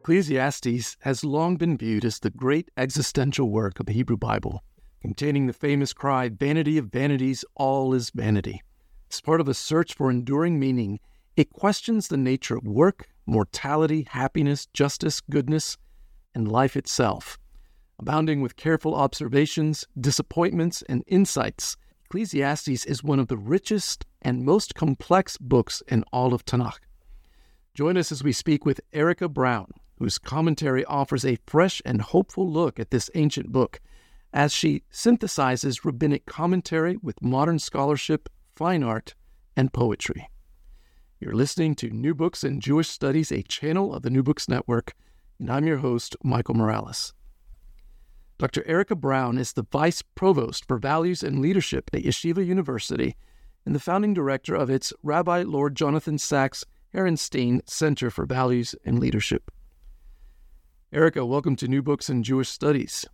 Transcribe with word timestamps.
Ecclesiastes 0.00 0.96
has 1.00 1.22
long 1.22 1.56
been 1.56 1.76
viewed 1.76 2.06
as 2.06 2.18
the 2.18 2.30
great 2.30 2.70
existential 2.78 3.50
work 3.50 3.78
of 3.78 3.84
the 3.84 3.92
Hebrew 3.92 4.16
Bible, 4.16 4.64
containing 5.02 5.46
the 5.46 5.52
famous 5.52 5.92
cry, 5.92 6.30
Vanity 6.30 6.78
of 6.78 6.86
vanities, 6.86 7.44
all 7.54 7.92
is 7.92 8.08
vanity. 8.08 8.62
As 9.12 9.20
part 9.20 9.42
of 9.42 9.48
a 9.48 9.52
search 9.52 9.92
for 9.92 10.10
enduring 10.10 10.58
meaning, 10.58 11.00
it 11.36 11.52
questions 11.52 12.08
the 12.08 12.16
nature 12.16 12.56
of 12.56 12.66
work, 12.66 13.08
mortality, 13.26 14.06
happiness, 14.08 14.64
justice, 14.72 15.20
goodness, 15.20 15.76
and 16.34 16.50
life 16.50 16.78
itself. 16.78 17.38
Abounding 17.98 18.40
with 18.40 18.56
careful 18.56 18.94
observations, 18.94 19.84
disappointments, 20.00 20.82
and 20.88 21.04
insights, 21.08 21.76
Ecclesiastes 22.06 22.86
is 22.86 23.04
one 23.04 23.20
of 23.20 23.28
the 23.28 23.36
richest 23.36 24.06
and 24.22 24.46
most 24.46 24.74
complex 24.74 25.36
books 25.36 25.82
in 25.88 26.04
all 26.10 26.32
of 26.32 26.46
Tanakh. 26.46 26.80
Join 27.74 27.98
us 27.98 28.10
as 28.10 28.24
we 28.24 28.32
speak 28.32 28.64
with 28.64 28.80
Erica 28.94 29.28
Brown, 29.28 29.70
whose 30.00 30.18
commentary 30.18 30.84
offers 30.86 31.26
a 31.26 31.38
fresh 31.46 31.80
and 31.84 32.00
hopeful 32.00 32.50
look 32.50 32.80
at 32.80 32.90
this 32.90 33.10
ancient 33.14 33.52
book 33.52 33.78
as 34.32 34.50
she 34.50 34.82
synthesizes 34.90 35.84
rabbinic 35.84 36.24
commentary 36.24 36.96
with 37.02 37.20
modern 37.20 37.58
scholarship, 37.58 38.28
fine 38.54 38.82
art, 38.82 39.14
and 39.56 39.72
poetry. 39.72 40.30
You're 41.20 41.34
listening 41.34 41.74
to 41.76 41.90
New 41.90 42.14
Books 42.14 42.42
in 42.42 42.60
Jewish 42.60 42.88
Studies, 42.88 43.30
a 43.30 43.42
channel 43.42 43.94
of 43.94 44.02
the 44.02 44.08
New 44.08 44.22
Books 44.22 44.48
Network, 44.48 44.94
and 45.38 45.50
I'm 45.50 45.66
your 45.66 45.78
host, 45.78 46.16
Michael 46.24 46.54
Morales. 46.54 47.12
Dr. 48.38 48.66
Erica 48.66 48.96
Brown 48.96 49.36
is 49.36 49.52
the 49.52 49.66
Vice 49.70 50.00
Provost 50.00 50.66
for 50.66 50.78
Values 50.78 51.22
and 51.22 51.40
Leadership 51.40 51.90
at 51.92 52.04
Yeshiva 52.04 52.44
University 52.44 53.16
and 53.66 53.74
the 53.74 53.80
founding 53.80 54.14
director 54.14 54.54
of 54.54 54.70
its 54.70 54.94
Rabbi 55.02 55.42
Lord 55.42 55.74
Jonathan 55.76 56.16
sachs-herenstein 56.16 57.68
Center 57.68 58.10
for 58.10 58.24
Values 58.24 58.74
and 58.86 58.98
Leadership. 58.98 59.50
Erica, 60.92 61.24
welcome 61.24 61.54
to 61.54 61.68
New 61.68 61.82
Books 61.82 62.10
in 62.10 62.24
Jewish 62.24 62.48
Studies. 62.48 63.06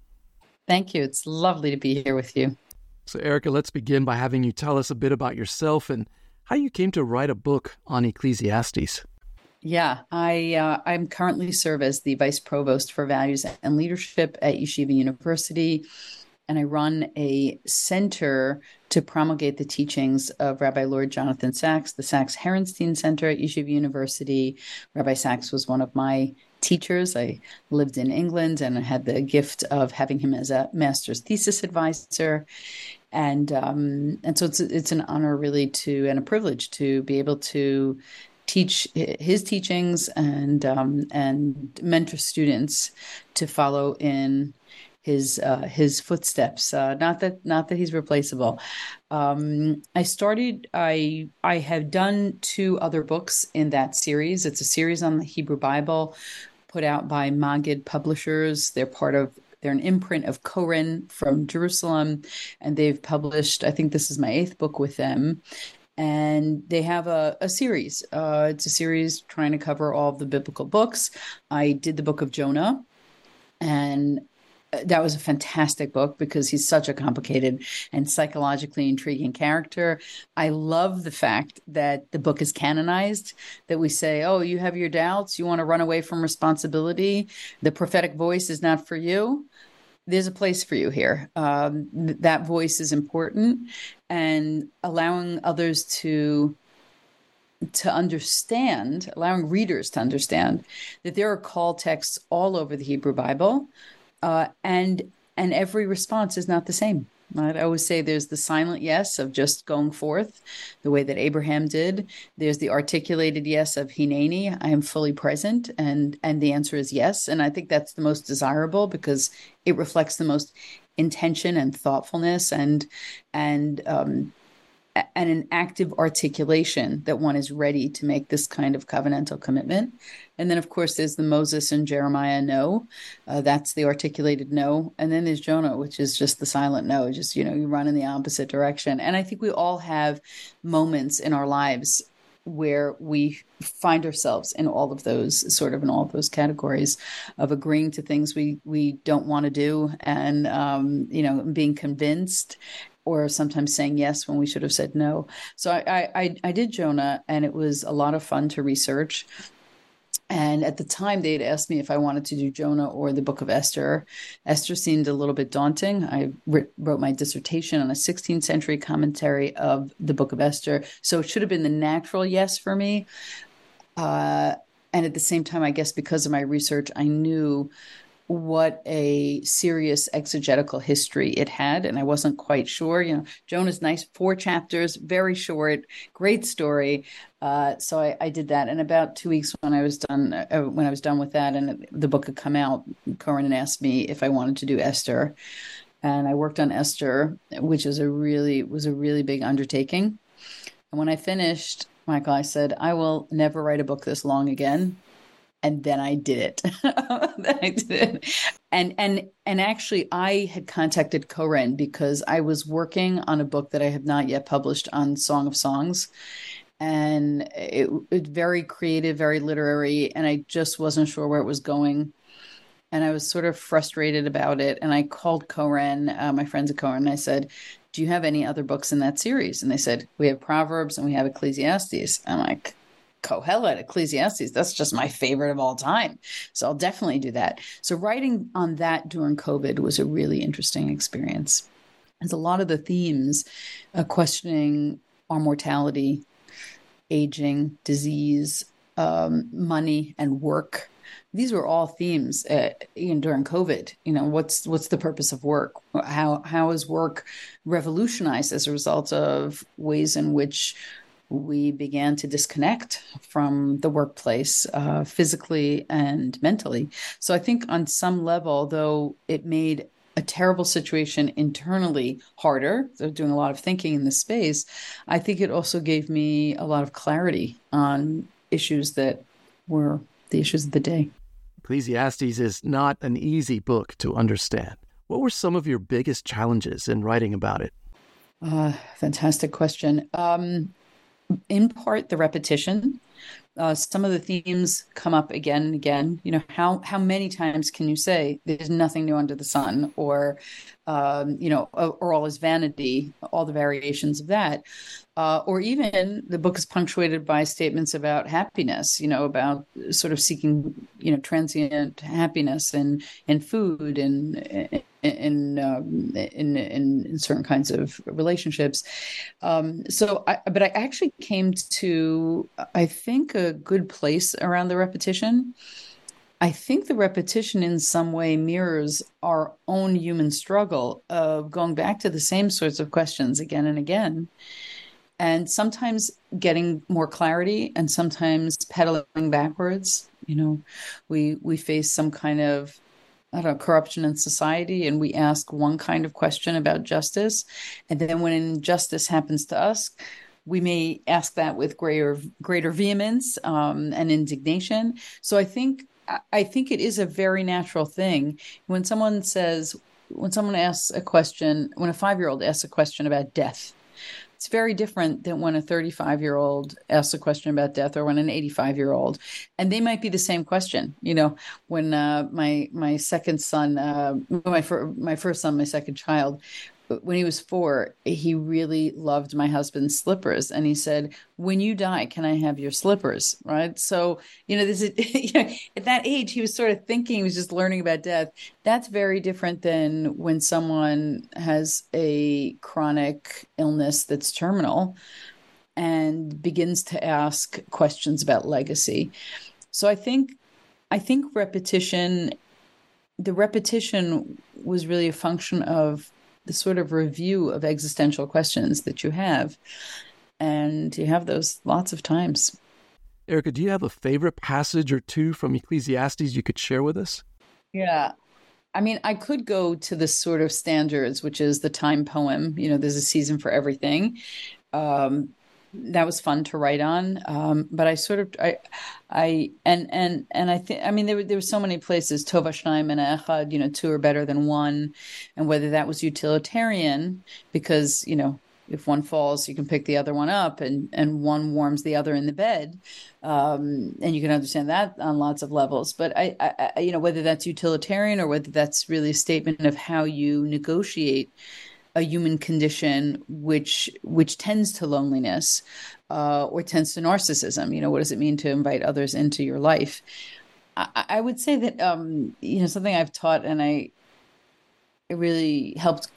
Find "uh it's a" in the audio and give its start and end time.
68.12-68.70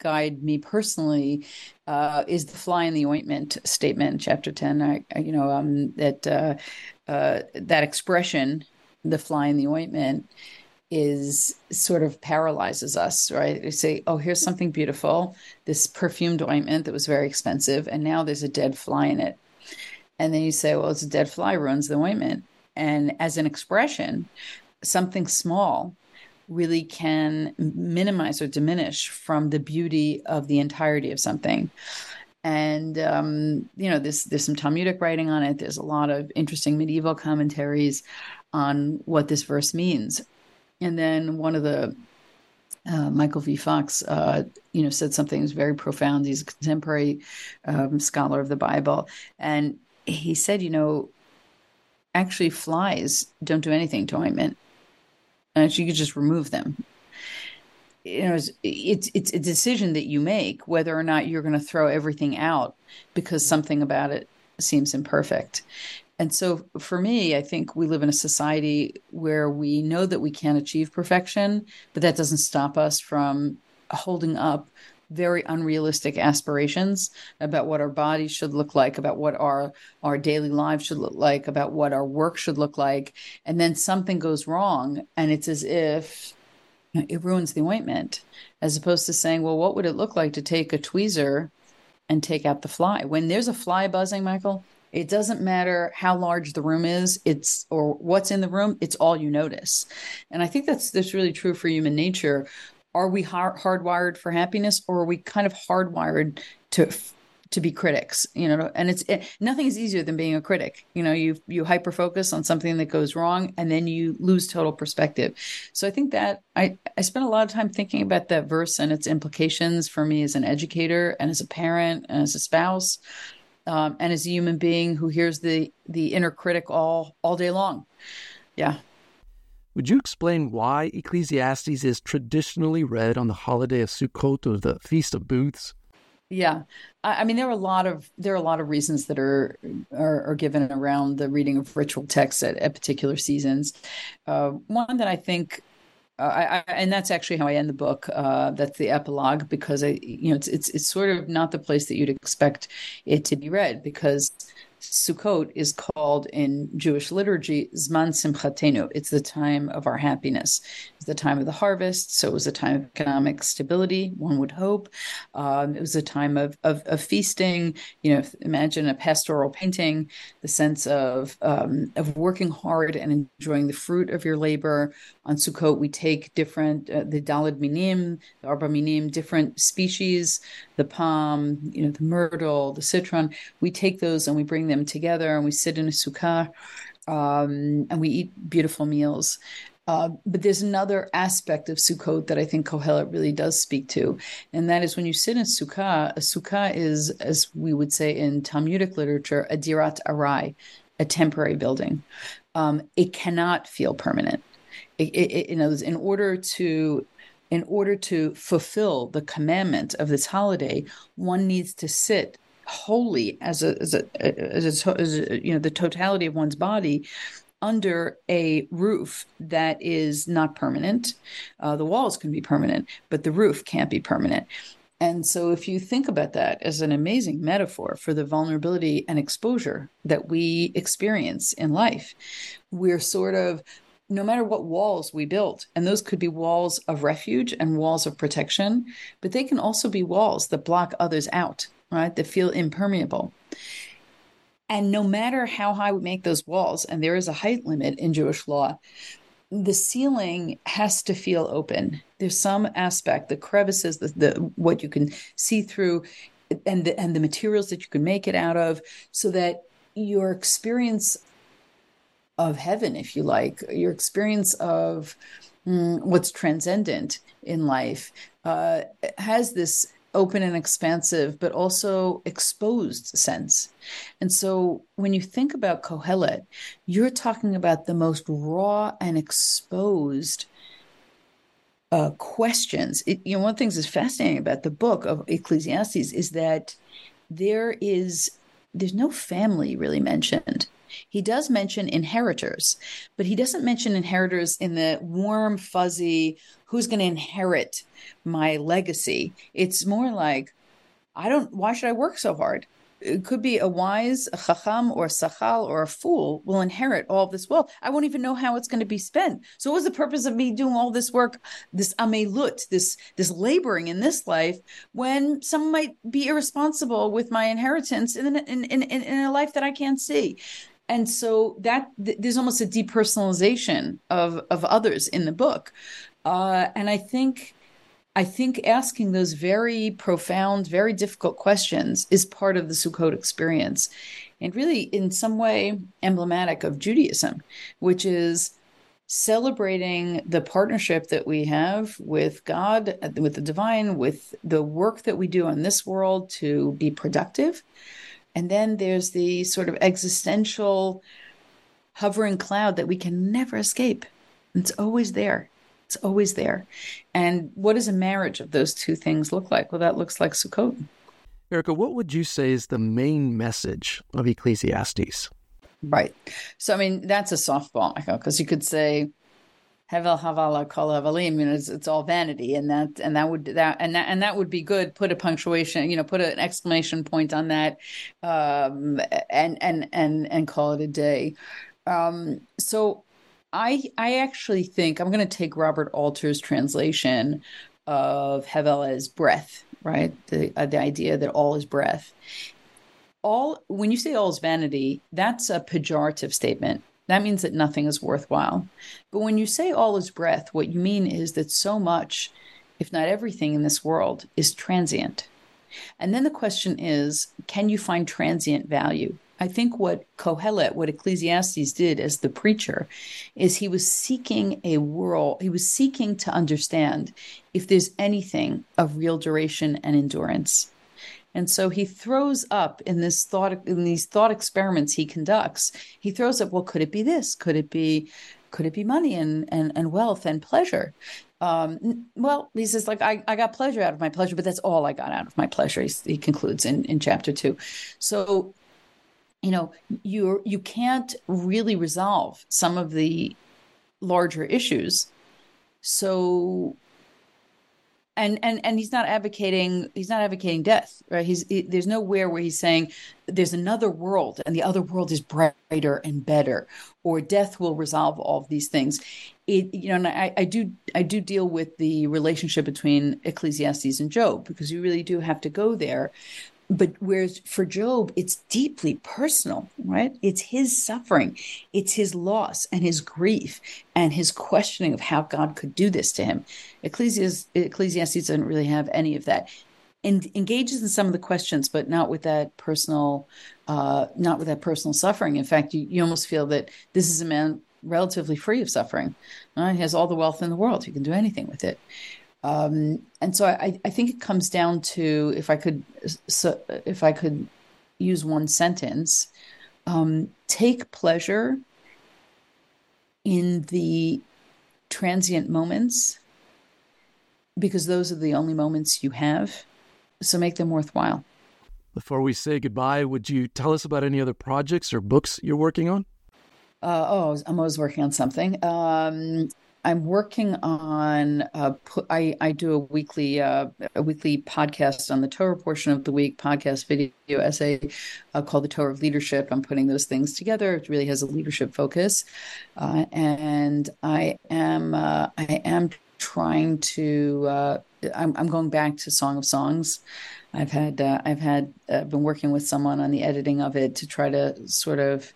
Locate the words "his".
470.40-470.84, 471.94-472.14, 472.82-473.00, 474.12-474.30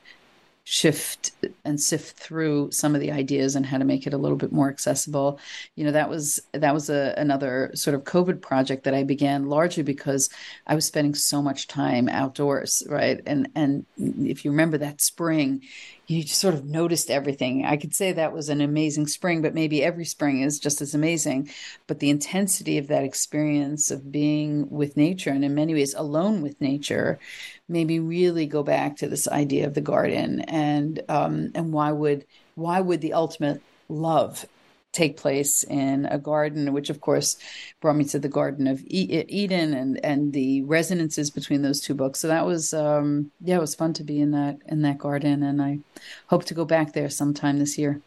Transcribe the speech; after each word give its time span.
shift 0.65 1.33
and 1.65 1.81
sift 1.81 2.17
through 2.17 2.71
some 2.71 2.95
of 2.95 3.01
the 3.01 3.11
ideas 3.11 3.57
and 3.57 3.67
how 3.67 3.79
to 3.79 3.85
make 3.85 4.07
it 4.07 4.15
a 4.15 4.19
little 4.19 4.37
bit 4.37 4.53
more 4.53 4.69
accessible. 4.69 5.41
You 5.75 5.85
know 5.85 5.93
that 5.93 6.09
was 6.09 6.41
that 6.53 6.73
was 6.73 6.89
a, 6.89 7.15
another 7.17 7.71
sort 7.75 7.95
of 7.95 8.05
covid 8.05 8.41
project 8.41 8.85
that 8.85 8.95
i 8.95 9.03
began 9.03 9.49
largely 9.49 9.83
because 9.83 10.29
i 10.67 10.75
was 10.75 10.85
spending 10.85 11.15
so 11.15 11.43
much 11.43 11.67
time 11.67 12.09
outdoors 12.09 12.83
right? 12.89 13.21
And 13.27 13.49
and 13.55 13.87
if 13.99 14.45
you 14.45 14.51
remember 14.51 14.79
that 14.79 15.01
spring 15.01 15.63
you 16.07 16.23
just 16.23 16.41
sort 16.41 16.55
of 16.55 16.65
noticed 16.65 17.11
everything. 17.11 17.65
I 17.65 17.77
could 17.77 17.95
say 17.95 18.13
that 18.13 18.33
was 18.33 18.49
an 18.49 18.61
amazing 18.61 19.07
spring, 19.07 19.41
but 19.41 19.55
maybe 19.55 19.83
every 19.83 20.05
spring 20.05 20.43
is 20.43 20.59
just 20.59 20.81
as 20.81 20.95
amazing. 20.95 21.51
But 21.87 22.01
the 22.01 22.11
intensity 22.11 22.79
of 22.79 22.89
that 22.89 23.05
experience 23.05 23.91
of 23.91 24.11
being 24.11 24.69
with 24.69 24.97
nature 24.97 25.31
and 25.31 25.45
in 25.45 25.55
many 25.55 25.75
ways 25.75 25.95
alone 25.95 26.43
with 26.43 26.61
nature 26.61 27.19
made 27.69 27.87
me 27.87 27.99
really 27.99 28.47
go 28.47 28.63
back 28.63 28.97
to 28.97 29.09
this 29.09 29.29
idea 29.29 29.67
of 29.67 29.75
the 29.75 29.81
garden 29.81 30.41
and 30.43 31.03
um, 31.09 31.53
and 31.55 31.73
why 31.73 31.93
would 31.93 32.27
why 32.55 32.81
would 32.81 33.01
the 33.01 33.15
ultimate 33.15 33.63
love 33.89 34.45
take 34.93 35.17
place 35.17 35.65
in 35.65 36.07
a 36.07 36.19
garden, 36.19 36.73
which 36.73 36.91
of 36.91 37.01
course 37.01 37.37
brought 37.81 37.97
me 37.97 38.05
to 38.05 38.19
the 38.19 38.29
Garden 38.29 38.67
of 38.67 38.83
Eden 38.87 39.75
and 39.75 40.05
and 40.05 40.33
the 40.33 40.63
resonances 40.63 41.31
between 41.31 41.63
those 41.63 41.81
two 41.81 41.95
books. 41.95 42.21
So 42.21 42.29
that 42.29 42.47
was 42.47 42.73
um, 42.73 43.31
yeah, 43.41 43.57
it 43.57 43.61
was 43.61 43.75
fun 43.75 43.93
to 43.95 44.05
be 44.05 44.21
in 44.21 44.31
that 44.33 44.59
in 44.69 44.83
that 44.83 44.99
garden, 44.99 45.43
and 45.43 45.61
I 45.61 45.79
hope 46.27 46.45
to 46.47 46.55
go 46.55 46.65
back 46.65 46.93
there 46.93 47.11
sometime 47.11 47.59
this 47.59 47.79
year. 47.79 48.01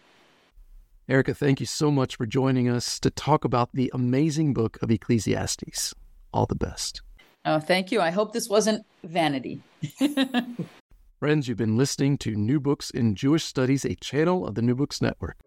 Erica, 1.07 1.35
thank 1.35 1.59
you 1.59 1.67
so 1.67 1.91
much 1.91 2.15
for 2.15 2.25
joining 2.25 2.67
us 2.67 2.99
to 2.99 3.11
talk 3.11 3.45
about 3.45 3.69
the 3.73 3.91
amazing 3.93 4.53
book 4.53 4.79
of 4.81 4.89
Ecclesiastes. 4.89 5.93
All 6.33 6.47
the 6.47 6.55
best. 6.55 7.01
Oh, 7.45 7.59
thank 7.59 7.91
you. 7.91 8.01
I 8.01 8.09
hope 8.09 8.33
this 8.33 8.49
wasn't 8.49 8.85
vanity. 9.03 9.61
Friends, 11.19 11.47
you've 11.47 11.59
been 11.59 11.77
listening 11.77 12.17
to 12.19 12.35
New 12.35 12.59
Books 12.59 12.89
in 12.89 13.13
Jewish 13.13 13.45
Studies, 13.45 13.85
a 13.85 13.93
channel 13.95 14.47
of 14.47 14.55
the 14.55 14.63
New 14.63 14.73
Books 14.73 14.99
Network. 14.99 15.37